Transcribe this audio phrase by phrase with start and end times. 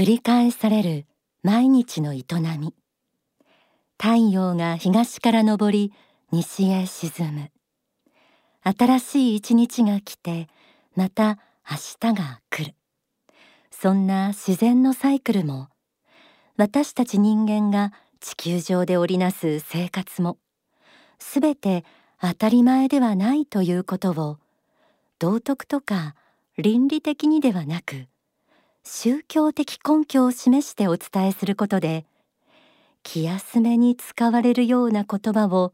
[0.00, 1.04] 繰り返される
[1.42, 2.24] 毎日の営
[2.58, 2.74] み。
[4.02, 5.92] 太陽が東から昇り
[6.32, 7.50] 西へ沈む。
[8.62, 10.48] 新しい一日が来て
[10.96, 11.38] また
[11.70, 12.74] 明日が来る。
[13.70, 15.68] そんな自然のサイクルも
[16.56, 20.38] 私たち人間が地球上で織りなす生活も
[21.18, 21.84] すべて
[22.22, 24.38] 当たり前ではないということを
[25.18, 26.14] 道徳とか
[26.56, 28.06] 倫理的にではなく
[28.92, 32.04] 宗教的根拠を示してお伝えすることで
[33.04, 35.72] 気休めに使われるような言葉を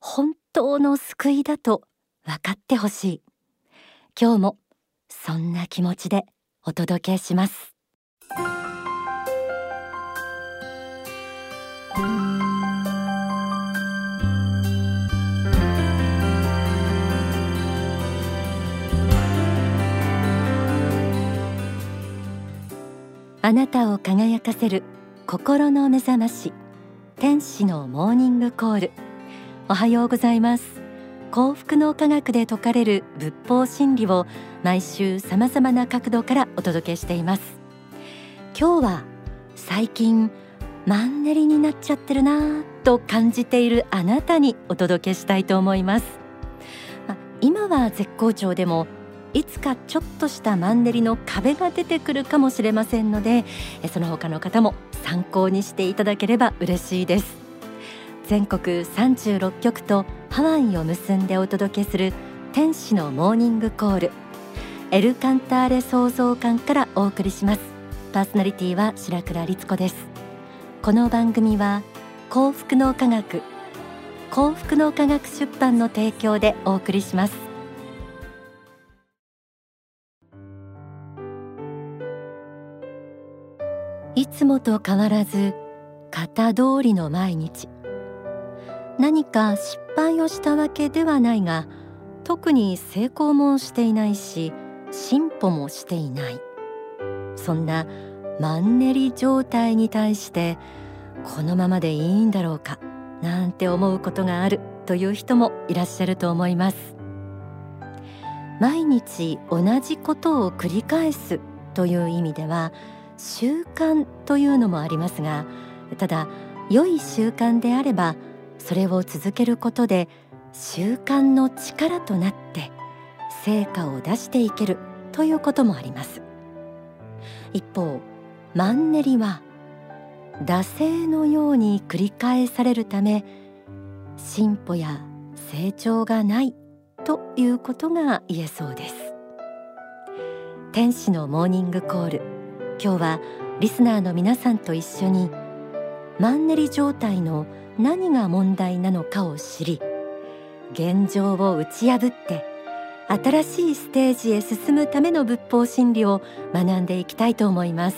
[0.00, 1.82] 本当の救いだと
[2.24, 3.22] 分かってほしい。
[4.18, 4.56] 今日も
[5.10, 6.24] そんな気持ちで
[6.64, 7.74] お届けします。
[23.42, 24.82] あなたを輝かせる
[25.26, 26.52] 心の目覚まし
[27.16, 28.90] 天使のモーニングコール。
[29.66, 30.82] おはようございます。
[31.30, 34.26] 幸福の科学で説かれる仏法真理を
[34.62, 37.58] 毎週さまざまな角度からお届けしています。
[38.58, 39.04] 今日は
[39.56, 40.30] 最近
[40.84, 46.20] マンネリになっちゃってるなぁと感じているあなたにお届けしたいと思います。
[47.40, 48.86] 今は絶好調でも
[49.32, 53.44] いつかちょっとしたマンネリの壁が出てくるかもしれませんので
[53.92, 57.36] その他の方も参考にしていただければ嬉しいです。
[58.26, 62.12] 全国36局とハワイを結んでお届けする
[62.52, 64.10] 天使のモーニングコール。
[64.92, 67.60] エルカンターレ創造館からお送りします。
[68.12, 69.96] パーソナリティは白倉律子です。
[70.82, 71.82] この番組は
[72.28, 73.42] 幸福の科学
[74.30, 77.49] 幸福の科学出版の提供でお送りします。
[84.30, 85.54] つもと変わらず
[86.10, 87.68] 型通りの毎日。
[88.98, 91.66] 何か失敗をしたわけではないが
[92.24, 94.52] 特に成功もしていないし
[94.90, 96.40] 進歩もしていない。
[97.36, 97.86] そんな
[98.38, 100.58] マンネリ状態に対して
[101.24, 102.78] このままでいいんだろうか
[103.22, 106.96] なんて思うことがあるという人もいらっしゃると思います。
[108.60, 111.40] 毎日同じことを繰り返す
[111.72, 112.72] という意味では
[113.20, 115.44] 習慣というのもありますが
[115.98, 116.26] ただ
[116.70, 118.16] 良い習慣であれば
[118.58, 120.08] それを続けることで
[120.52, 122.72] 習慣の力となって
[123.44, 124.78] 成果を出していける
[125.12, 126.22] ということもあります。
[127.52, 128.00] 一方
[128.54, 129.42] マンネリは
[130.44, 133.24] 惰性のように繰り返されるため
[134.16, 135.04] 進歩や
[135.50, 136.54] 成長がない
[137.04, 138.94] ということが言えそうです。
[140.72, 142.39] 天使のモーニングコール。
[142.82, 143.20] 今日は
[143.60, 145.30] リスナーの皆さんと一緒に
[146.18, 147.46] マンネリ状態の
[147.78, 149.80] 何が問題なのかを知り
[150.72, 152.46] 現状を打ち破って
[153.06, 156.22] 新しいステージへ進むための仏法真理を
[156.54, 157.96] 学んでいきたいと思います。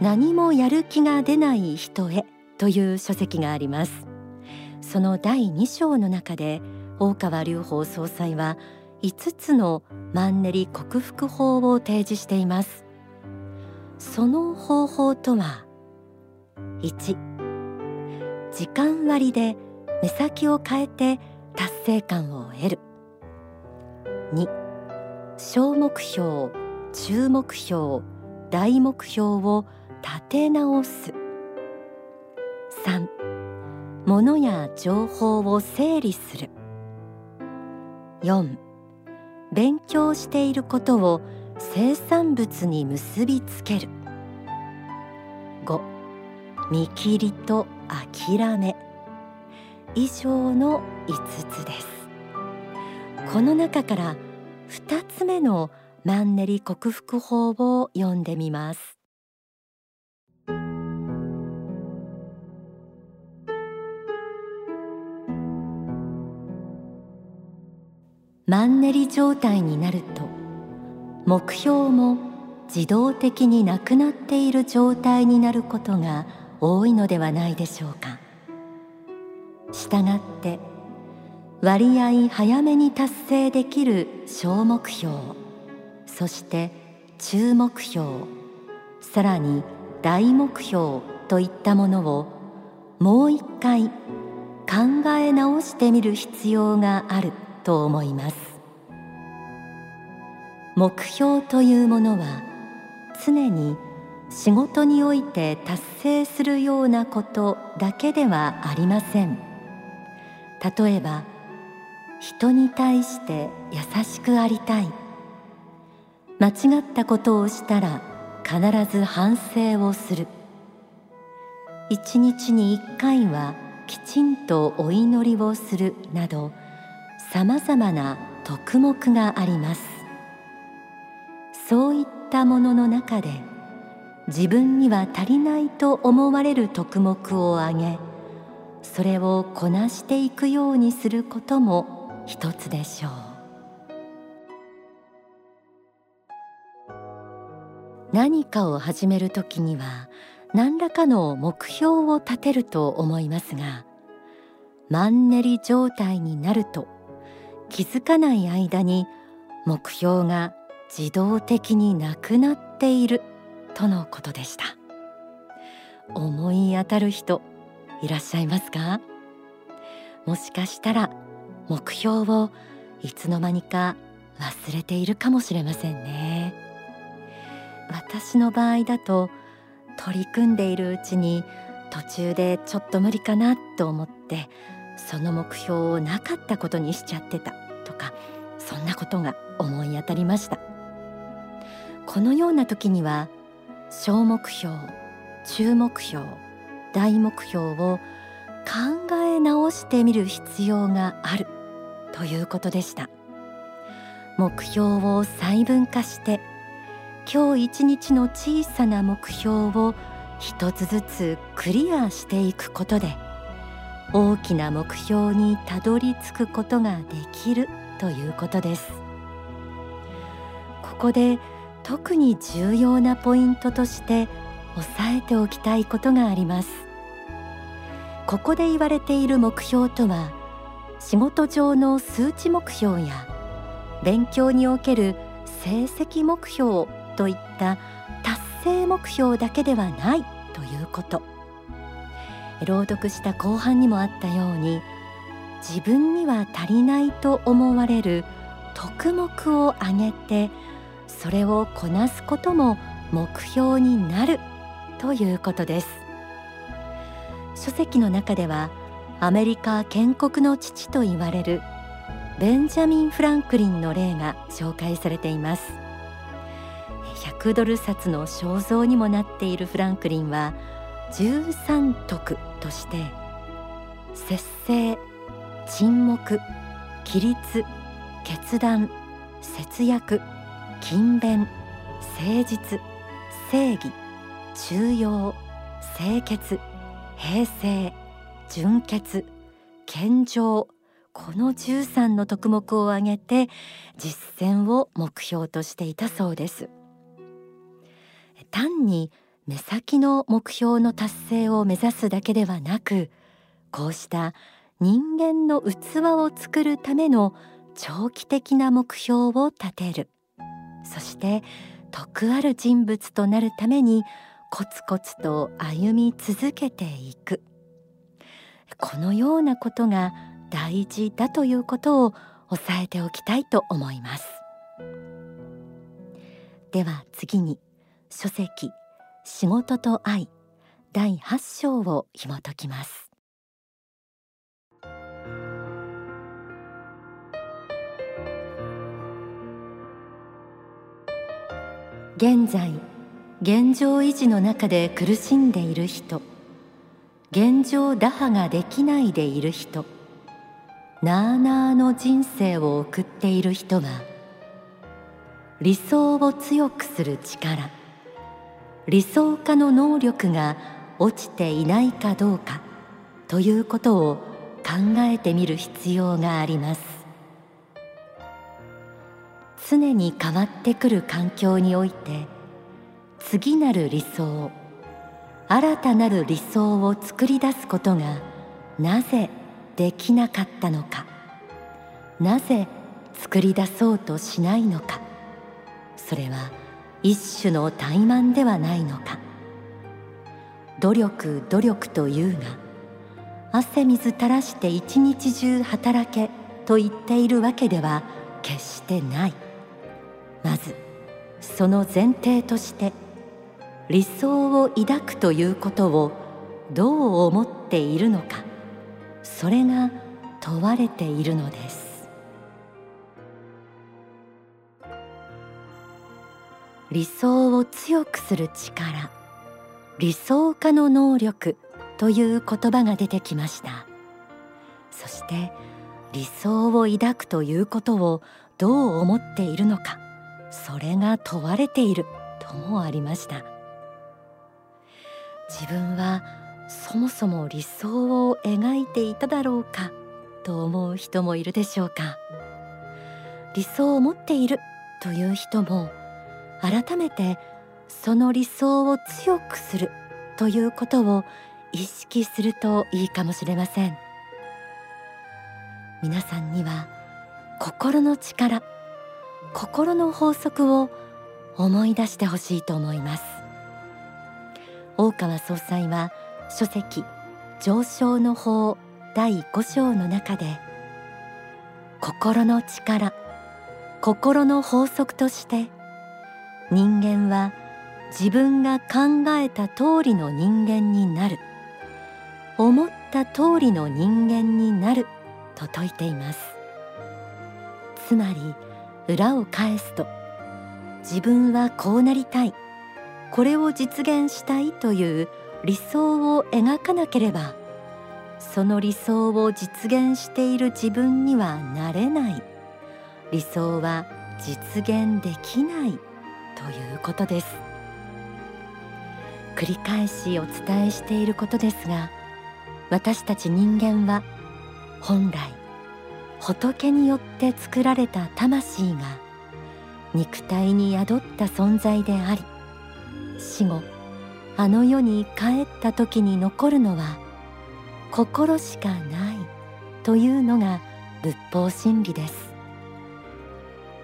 [0.00, 2.24] 何もやる気が出ない人へ
[2.58, 4.06] という書籍があります。
[4.80, 6.62] その第2章の中で
[6.98, 8.56] 大川隆法総裁は
[9.02, 9.82] 5つの
[10.14, 12.86] マンネリ克服法を提示しています。
[13.98, 15.64] その方法とは
[16.82, 17.16] 1
[18.52, 19.56] 時間割で
[20.02, 21.18] 目先を変えて
[21.56, 22.78] 達成感を得る。
[24.34, 24.48] 2
[25.36, 26.50] 小目標
[26.92, 28.04] 中目標
[28.50, 29.66] 大目標を
[30.02, 31.12] 立て直す。
[32.84, 33.08] 3
[34.06, 36.50] 物や情報を整理する。
[38.22, 38.71] 4
[39.52, 41.20] 勉強していることを
[41.58, 43.88] 生産物に結びつける。
[45.66, 45.80] 5
[46.70, 48.74] 見切りと諦め。
[49.94, 51.86] 以上の5つです。
[53.32, 54.16] この中から
[54.70, 55.70] 2つ目の
[56.04, 59.01] マンネリ克服法を読んでみます。
[68.44, 70.28] マンネリ状態になると
[71.26, 72.16] 目標も
[72.66, 76.26] 自動的になくなっている状態になることが
[76.60, 78.18] 多いのではないでしょうか。
[79.70, 80.58] したがって
[81.60, 85.14] 割合早めに達成できる小目標
[86.06, 86.72] そして
[87.18, 88.24] 中目標
[89.00, 89.62] さらに
[90.02, 92.26] 大目標といったものを
[92.98, 93.88] もう一回
[94.68, 97.32] 考え直してみる必要がある。
[97.62, 98.36] と思います。
[100.74, 102.42] 目標というものは
[103.24, 103.76] 常に
[104.30, 109.38] 仕事において達成するようなことだけではありません。
[110.76, 111.24] 例えば
[112.20, 114.88] 人に対して優しくありたい。
[116.38, 118.02] 間違ったことをしたら
[118.42, 118.60] 必
[118.90, 120.26] ず反省をする。
[121.90, 123.54] 一日に一回は
[123.86, 126.52] きちんとお祈りをするなど
[127.32, 129.80] さまざまな徳目があります。
[131.66, 133.30] そういったものの中で
[134.28, 137.98] 自分には足りないと思われる徳目を挙げ
[138.82, 143.12] それをこなしていくようにすることも一つでしょう。
[148.12, 150.10] 何かを始めるときには
[150.52, 153.86] 何らかの目標を立てると思いますが
[154.90, 156.91] マンネリ状態になると
[157.72, 159.06] 気づかない間に
[159.64, 160.54] 目標が
[160.94, 163.22] 自動的になくなっている
[163.72, 164.64] とのことでした。
[166.14, 167.40] 思い当たる人
[168.02, 169.00] いらっしゃいますか？
[170.26, 171.10] もしかしたら
[171.68, 172.50] 目標を
[173.00, 173.96] いつの間にか
[174.38, 176.52] 忘れているかもしれませんね。
[177.88, 179.30] 私の場合だと
[179.98, 181.42] 取り組んでいるうちに
[181.90, 184.50] 途中でちょっと無理かなと思って
[184.98, 187.54] その目標をなかったことにしちゃってた。
[188.72, 190.58] そんなことが思い当たりました。
[192.06, 193.28] このような時には
[193.90, 194.74] 小目標
[195.44, 196.24] 中目標
[196.94, 198.00] 大目標を
[198.64, 201.46] 考え直してみる必要がある
[202.12, 203.10] ということでした。
[204.38, 206.40] 目標を細分化して
[207.30, 209.94] 今日一日の小さな目標を
[210.38, 213.14] 一つずつクリアしていくことで
[214.14, 217.68] 大きな目標にたどり着くことができる
[218.02, 218.90] ということです。
[220.82, 221.38] ここで
[221.84, 224.26] 特に重要なポイントとして
[224.76, 226.68] 押さえておきたいことがあります。
[228.26, 230.32] ここで言われている目標とは
[230.98, 233.28] 仕事上の数値目標や
[234.02, 235.14] 勉強における
[235.62, 237.78] 成績目標といった
[238.24, 240.24] 達成目標だけではない
[240.54, 241.22] ということ。
[242.66, 244.80] 朗読した後半にもあったように
[245.62, 248.24] 自分には足りないと思われる
[248.74, 250.50] 徳目を挙げて
[251.06, 252.76] それをこなすことも
[253.12, 254.40] 目標になる
[254.98, 255.88] ということです。
[257.54, 258.70] 書籍の中では
[259.20, 261.62] アメリカ建国の父と言われる
[262.40, 265.72] ベンジャミン・フランクリンの例が紹介されています。
[267.14, 270.54] 100ドル札の肖像にもなっているフランクリンは
[271.12, 272.96] 13徳として
[274.14, 275.11] 節制
[275.66, 276.40] 沈黙
[277.04, 277.64] 規律
[278.24, 278.90] 決断
[279.40, 280.20] 節約
[280.80, 281.48] 勤勉
[282.18, 282.80] 誠実
[283.50, 283.92] 正義
[284.54, 285.34] 中庸
[285.96, 286.58] 清潔
[287.16, 287.92] 平成
[288.48, 289.24] 純潔
[289.86, 290.68] 健常
[291.12, 293.48] この13の徳目を挙げて
[293.98, 296.70] 実践を目標としていたそうです。
[298.50, 299.10] 単に
[299.46, 303.10] 目先の目標の達成を目指すだけではなく
[303.70, 304.34] こうした
[304.82, 307.36] 人間の器を作るための
[307.76, 310.10] 長期的な目標を立てる。
[310.82, 311.44] そして
[311.92, 314.02] 徳ある人物となるために
[314.50, 317.44] コツコツと歩み続けていく。
[318.76, 320.12] このようなことが
[320.50, 322.14] 大事だということを
[322.50, 324.26] 押さえておきたいと思います。
[326.72, 327.60] では次に
[328.10, 328.72] 書籍
[329.22, 330.28] 仕事と愛
[330.92, 333.11] 第8章を紐解きます。
[342.22, 342.70] 現在
[343.40, 346.22] 現状維持の中で苦しんでいる人。
[347.32, 349.84] 現状打破ができないでいる人。
[351.02, 354.02] なあなあの人生を送っている人は
[355.60, 357.68] 理想を強くする力。
[358.86, 360.56] 理想化の能力が
[361.00, 362.60] 落ちていないかどうか
[363.26, 364.14] ということを
[364.64, 366.91] 考えてみる必要があります。
[369.72, 372.26] 常に変わってくる環境において
[373.18, 374.50] 次なる理想
[375.48, 378.20] 新たなる理想を作り出すことが
[378.78, 379.30] なぜ
[379.76, 381.06] できなかったのか。
[382.20, 382.68] なぜ
[383.14, 385.00] 作り出そうとしないのか。
[385.96, 386.50] それは
[387.02, 389.18] 一種の怠慢ではないのか。
[390.80, 392.40] 努力努力というが
[393.52, 396.30] 汗水垂らして一日中働け
[396.66, 398.02] と言っているわけでは
[398.42, 399.41] 決してない。
[400.42, 400.74] まず
[401.40, 402.92] その前提として
[403.88, 406.12] 理想を抱くということを
[406.72, 408.44] どう思っているのか
[409.22, 409.90] それが
[410.40, 411.92] 問われているのです。
[416.90, 419.10] 理想を強くする力
[419.98, 421.56] 理想化の能力
[421.96, 423.86] という言葉が出てきました。
[424.90, 425.52] そして
[426.12, 428.22] 理想を抱くということを
[428.58, 430.01] どう思っているのか
[430.52, 432.06] それが問われている。
[432.38, 433.42] ともありました。
[435.48, 436.22] 自分は
[436.68, 439.90] そもそも理想を描いていただろうか。
[440.44, 442.16] と思う人もいるでしょうか。
[443.54, 444.60] 理想を持っている。
[445.02, 445.90] という人も
[446.60, 447.36] 改めて
[447.88, 449.90] その理想を強くする。
[450.36, 451.24] ということを
[451.72, 453.96] 意識するといいかもしれません。
[456.02, 456.88] 皆さんには
[457.58, 458.62] 心の力
[459.52, 460.90] 心の法則を
[461.56, 463.24] 思い出してほしいと思います。
[464.96, 466.12] 大川総裁は
[466.50, 467.04] 書籍
[467.60, 468.76] 上昇の法
[469.14, 470.58] 第5章の中で
[472.00, 473.12] 心の力
[474.00, 475.68] 心の法則として
[476.70, 477.52] 人間は
[478.10, 481.38] 自分が考えた通りの人間になる
[482.58, 485.06] 思った通りの人間になる
[485.54, 486.38] と説いています。
[488.08, 488.54] つまり
[489.08, 490.06] 裏を返すと
[491.00, 492.54] 自分はこうなりたい
[493.30, 495.28] これを実現したいという
[495.64, 497.54] 理想を描かなければ
[498.38, 502.42] その理想を実現している自分にはなれない。
[503.30, 504.04] 理想は
[504.38, 507.46] 実現できないということです。
[509.56, 512.10] 繰り返しお伝えしていることですが
[512.90, 514.22] 私たち人間は
[515.00, 515.61] 本来
[516.42, 518.98] 仏によって作られた魂が
[520.12, 522.42] 肉体に宿った存在であり
[523.38, 523.80] 死後
[524.56, 527.16] あの世に帰った時に残るのは
[528.10, 529.36] 心しかない
[530.02, 530.80] というのが
[531.22, 532.50] 仏法真理です。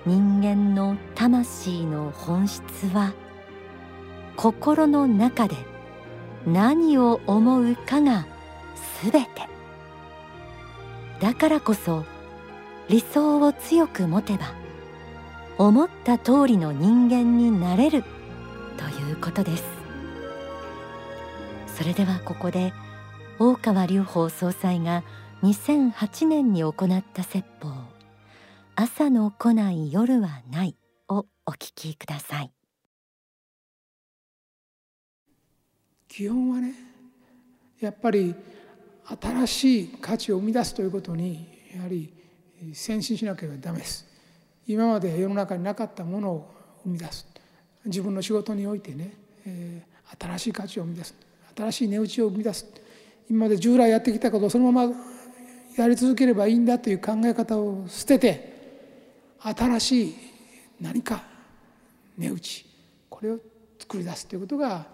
[0.07, 3.13] 人間の魂の本質は
[4.37, 5.57] 心の中で
[6.47, 8.27] 何を思うかが
[9.03, 9.29] すべて。
[11.21, 12.05] だからこそ
[12.89, 14.55] 理想を強く持てば
[15.59, 18.03] 思った通りの人間になれる
[18.79, 19.65] ということです。
[21.67, 22.73] それではここで
[23.39, 25.05] 大川隆法総裁が
[25.43, 27.71] 2008年に行った説法
[28.75, 30.77] 朝の来ない夜はない
[31.09, 32.53] をお聞きください。
[36.09, 36.73] 基本はね
[37.81, 38.35] やっぱり
[39.21, 42.18] 新しい価値を生み出すということにやはり
[42.73, 44.07] 先進しなければダメです。
[44.67, 47.27] 今まで世の中になかったものを生み出す。
[47.85, 49.13] 自分の仕事においてね、
[49.47, 51.15] えー、新しい価値を生み出す。
[51.57, 52.67] 新しい値打ちを生み出す。
[53.31, 54.95] 今まで従来やってきたことをそのまま
[55.77, 60.15] やり続ければいいんだという考え方を捨てて新しい
[60.81, 61.23] 何か
[62.17, 62.67] 値打ち
[63.09, 63.39] これを
[63.79, 64.87] 作り出すということが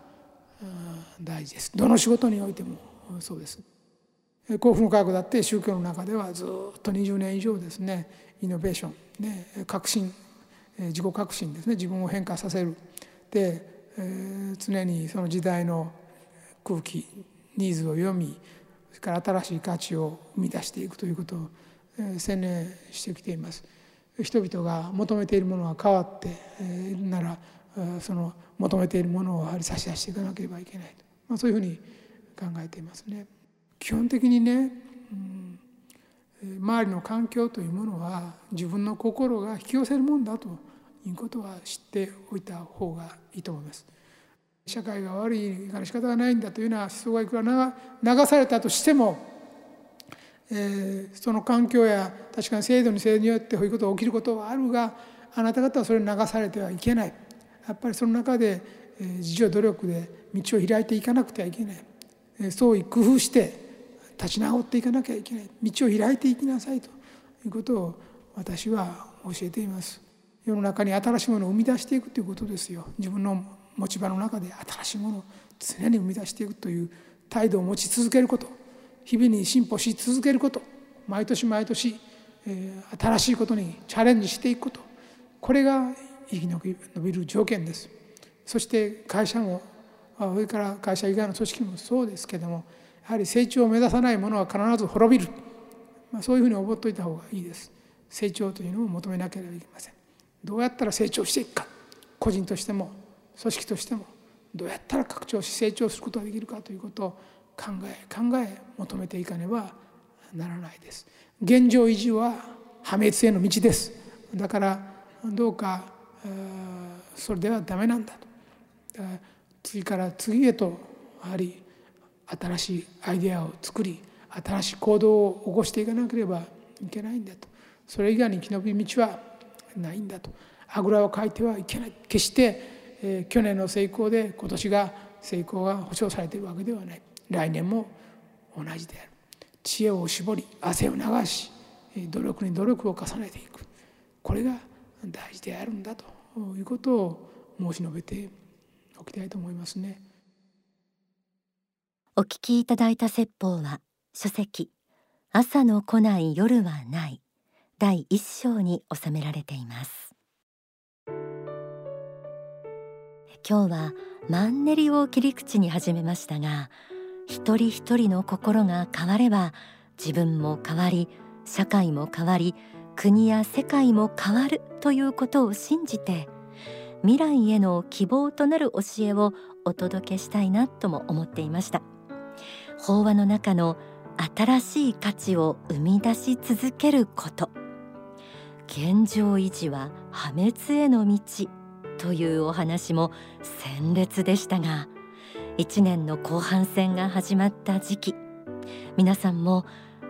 [1.20, 1.72] 大事です。
[1.74, 2.76] どの仕事においても
[3.20, 3.73] そうです。
[4.46, 6.46] 幸福の科学だって宗教の中ではずっ
[6.82, 8.08] と20年以上ですね
[8.42, 10.12] イノベーション、ね、革新
[10.78, 12.76] 自己革新ですね自分を変化させる
[13.30, 15.92] で、えー、常にその時代の
[16.62, 17.06] 空気
[17.56, 18.38] ニーズを読み
[18.90, 21.48] それから新しい価値を生み出していくということを、
[21.98, 23.64] えー、専念してきています。
[24.22, 26.28] 人々が求めているものが変わって
[26.60, 27.36] いるなら
[28.00, 31.76] その求めているものをやはり差し出していかなければいけないと、まあ、そういうふうに
[32.38, 33.26] 考えていますね。
[33.84, 34.72] 基本的にね、
[35.12, 35.58] うん
[36.42, 40.48] 周りの環境というものは自分の心が引き寄せるもんだと
[41.06, 43.86] いうことは知っておいた方がいいと思います。
[44.66, 49.18] 社会が悪いから仕方がないんだというような思想がいくら流されたとしても、
[50.50, 54.94] えー、その環境や確かに制度に制度によってこういうことが起きることはあるが
[55.34, 57.12] あなた方はそれに流されてはいけない
[57.68, 58.62] やっぱりその中で、
[58.98, 61.84] えー、自助努力で道を開いていかなくてはいけない、
[62.40, 63.63] えー、創意工夫して
[64.18, 65.50] 立ち直っていかなきゃいけない。
[65.62, 66.88] 道を開いていきなさいと。
[67.44, 67.94] いうことを
[68.34, 70.00] 私は教えています。
[70.44, 72.86] 世の中に新しいものを生み出していくということですよ。
[72.98, 73.44] 自分の
[73.76, 75.24] 持ち場の中で新しいものを
[75.58, 76.90] 常に生み出していくという
[77.28, 78.46] 態度を持ち続けること。
[79.04, 80.62] 日々に進歩し続けること。
[81.06, 82.00] 毎年毎年、
[82.46, 84.80] えー、新しいことにチャレンジしていくこと。
[85.40, 85.92] これが
[86.30, 87.88] 生き延びる条件です。
[88.46, 89.62] そして会社も
[90.18, 92.64] それから会社以外の組織もそうですけども
[93.04, 95.30] はり成長を目指さないものは必ず滅びる、
[96.10, 97.70] まあ、そういうふうに思っておいた方がいいです。
[98.08, 99.94] 成長というのを求めなければいけません。
[100.42, 101.66] どうやったら成長していくか。
[102.18, 102.92] 個人としても
[103.40, 104.06] 組織としても
[104.54, 107.10] どうやったら拡張し成長することができるかということを
[107.56, 109.72] 考え考え求めていかねば
[110.34, 111.06] ならないです。
[111.42, 112.34] 現状維持は
[112.82, 113.92] 破滅への道です。
[114.34, 114.80] だから
[115.24, 115.84] どうか
[117.14, 118.14] それではダメなんだ
[118.92, 119.02] と。
[119.62, 120.78] 次から次へと
[121.24, 121.63] やはり
[122.26, 126.42] 新しいアイデアを作り新しい行動を起こしていかなければ
[126.82, 127.48] いけないんだと。
[127.86, 129.18] それ以外に生き延び道は
[129.76, 130.30] ないんだと。
[130.68, 131.92] あぐらをかいてはいけない。
[132.08, 137.02] 決して、えー、去年の成功で今年が成功が保証されているわけではない。
[137.30, 137.86] 来年も
[138.56, 139.10] 同じである。
[139.62, 141.50] 知恵を絞り汗を流し
[142.10, 143.60] 努力に努力を重ねていく。
[144.22, 144.56] これが
[145.06, 146.04] 大事であるんだと
[146.56, 148.28] いうことを申し述べて
[148.98, 150.00] おきたいと思いますね。
[152.16, 153.80] お聞きいただいた説法は
[154.12, 154.70] 書籍
[155.32, 157.20] 朝の来ない夜はない
[157.80, 160.14] 第一章に収められています。
[163.46, 163.92] 今日は
[164.28, 166.70] マンネリを切り口に始めましたが
[167.26, 169.52] 一人一人の心が変われば
[169.98, 171.08] 自分も変わり
[171.44, 172.54] 社会も変わり
[172.94, 176.28] 国や世界も変わるということを信じて
[177.02, 179.32] 未来への希望となる教えを
[179.64, 181.82] お届けしたいなとも思っていました。
[182.78, 183.76] 法話の中の
[184.36, 187.50] 新しい価値を生み出し続けること。
[188.66, 191.20] 現状維持は破滅への道
[191.98, 193.12] というお話も
[193.42, 194.88] 鮮烈でしたが
[195.58, 198.14] 1年の後半戦が始まった時期
[198.96, 199.64] 皆さんも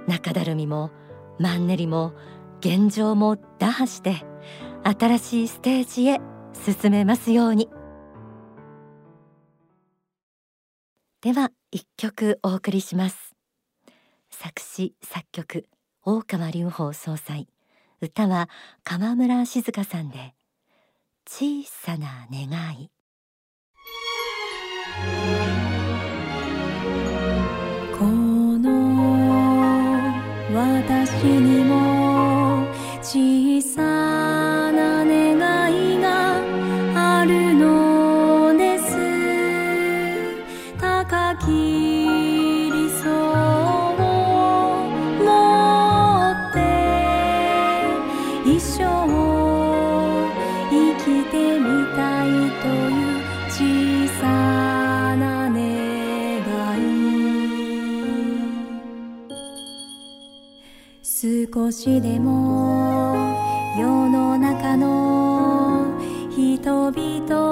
[0.07, 0.91] 中だるみも
[1.39, 2.15] マンネリも
[2.61, 4.25] 現状も打破して
[4.85, 6.21] 新しいステージへ
[6.53, 7.69] 進めますように。
[11.21, 13.35] では一曲お送りします。
[14.31, 15.67] 作詞作曲
[16.05, 17.49] 大川隆法総裁。
[18.01, 18.49] 歌は
[18.85, 20.35] 川村静香さんで
[21.27, 22.93] 小さな願い。
[27.99, 28.71] この
[30.55, 32.69] 私にも
[33.03, 33.94] 小さな
[61.17, 63.15] 少しでも
[63.79, 65.97] 世の中の
[66.29, 67.44] 人々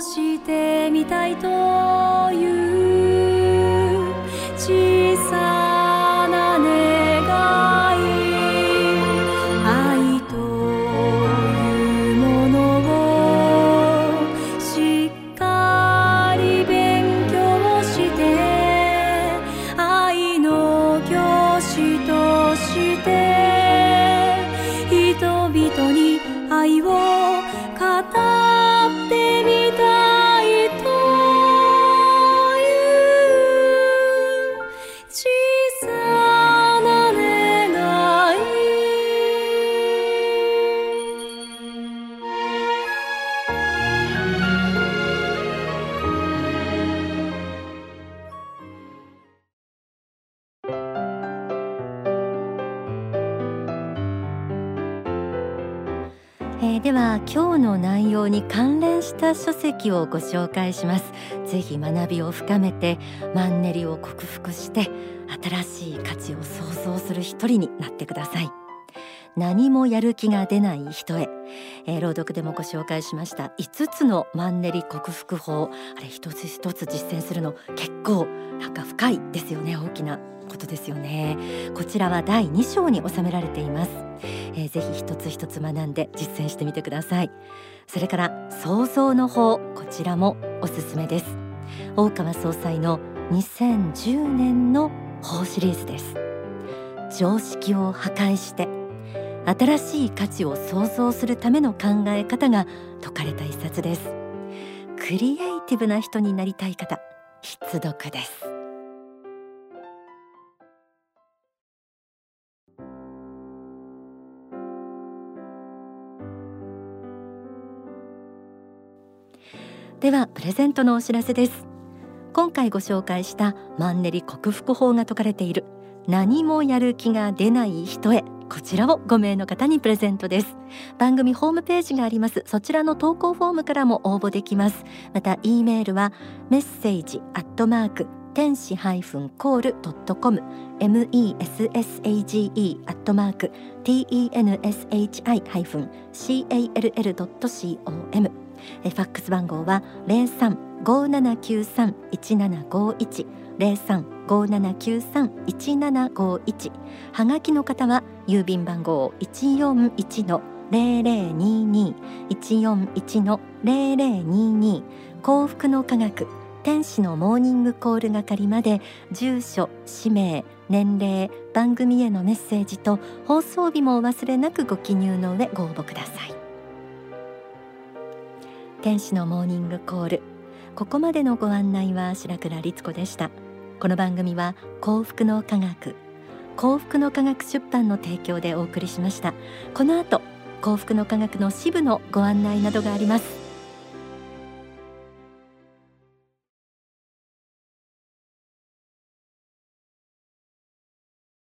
[0.00, 1.48] してみたいと
[2.32, 2.65] いう
[56.86, 61.12] では今日の内容に関連した書籍をご紹介します。
[61.44, 63.00] ぜひ学びを深めて
[63.34, 64.88] マンネリを克服して
[65.42, 68.65] 新しい価値を創造する一人になってください。
[69.36, 71.28] 何もやる気が出ない人へ、
[71.84, 73.52] えー朗読でもご紹介しました。
[73.58, 75.70] 5つのマンネリ克服法。
[75.96, 78.26] あれ一つ一つ実践するの結構
[78.60, 79.76] なんか深いですよね。
[79.76, 80.18] 大きな
[80.48, 81.36] ことですよね。
[81.74, 83.90] こちらは第2章に収められています、
[84.54, 87.30] えーぜひ一つ一つ学んで実践してみてください。
[87.86, 89.58] それから創造の法。
[89.74, 91.26] こちらもおすすめです。
[91.94, 93.00] 大川総裁の
[93.32, 94.90] 2010年の
[95.22, 96.14] 法シリーズです。
[97.18, 98.66] 常識を破壊して
[99.46, 102.66] 新しい価値を創造するための考え方が
[103.00, 104.12] 説かれた一冊です。
[104.98, 106.98] クリエイティブな人になりたい方
[107.42, 108.44] 必読です。
[120.00, 121.66] ではプレゼントのお知らせです。
[122.32, 125.64] 今回ご紹介したマンネリ克服法が説かれている
[126.08, 128.24] 何もやる気が出ない人へ。
[128.48, 130.56] こちらを5名の方にプレゼントです。
[130.98, 132.44] 番組ホームページがあります。
[132.46, 134.84] そちらの投稿フォームからも応募できます。
[135.12, 136.12] また E メールは
[136.48, 140.42] メッセージアットマーク天使ハイフンコールドットコム。
[140.78, 143.50] M E S S A G E アットマーク
[143.82, 148.30] T E N S H I ハイフン C A L L ドット C O M
[148.82, 153.26] ファックス番号は零三五七九三一七五一。
[153.58, 156.72] 零三五七九三一七五一
[157.12, 161.94] はがきの方は郵便番号一四一の零零二二
[162.28, 164.84] 一四一の零零二二
[165.22, 166.26] 幸福の科学
[166.64, 168.80] 天使のモーニングコール係まで
[169.12, 176.34] 住所氏名年齢番組へのメッセージと放送日もお忘れなくご記入の上ご応募ください。
[178.82, 180.22] 天使のモーニングコール。
[180.74, 183.30] ここまでのご案内は白倉律子でした。
[183.78, 185.94] この番組は幸福の科学
[186.56, 189.34] 幸福の科学出版の提供でお送りしました。
[189.74, 190.22] この後
[190.62, 193.45] 幸福の科学の支部のご案内などがあります。